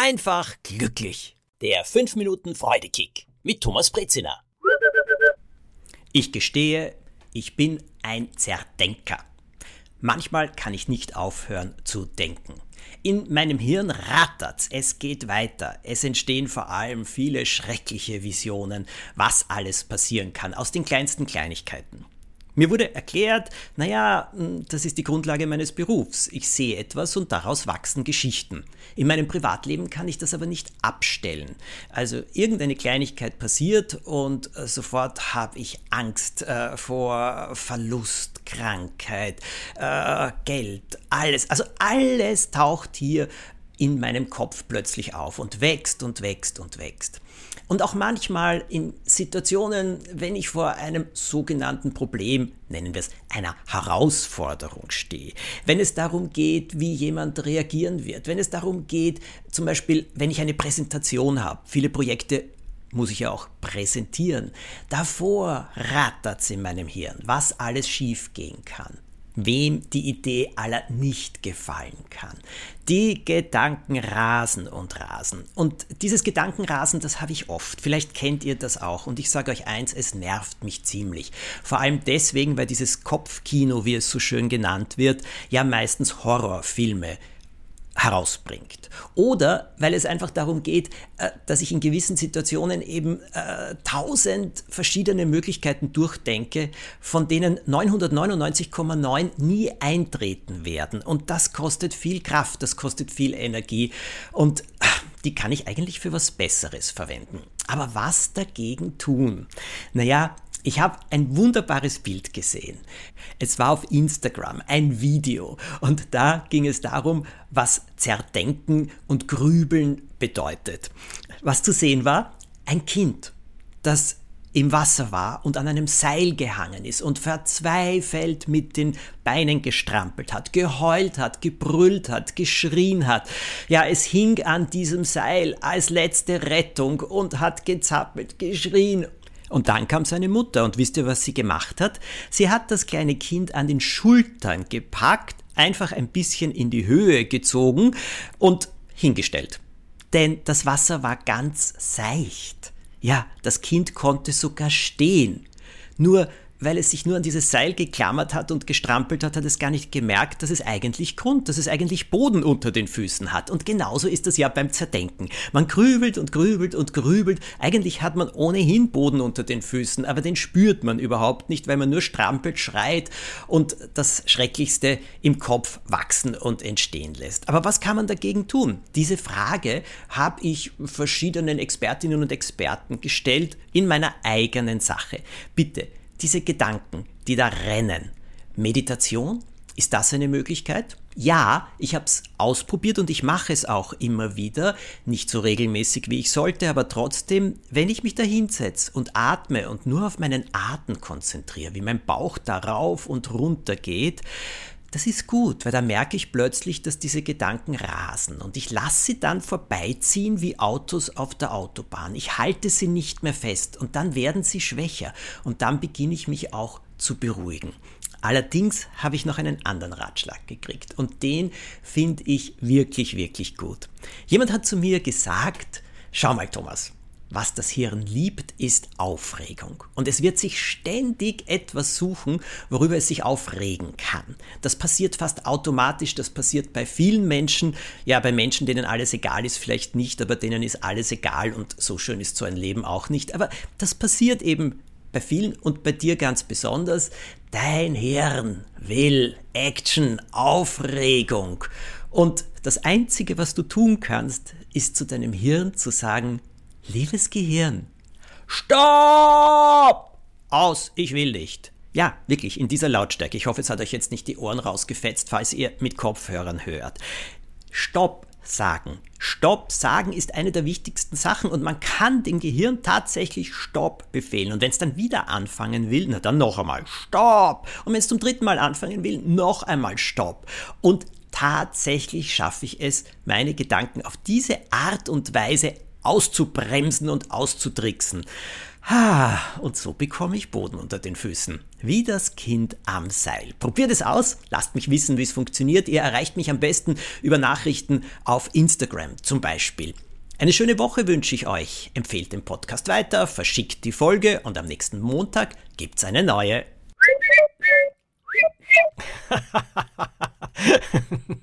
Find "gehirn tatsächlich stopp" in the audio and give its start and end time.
272.40-274.10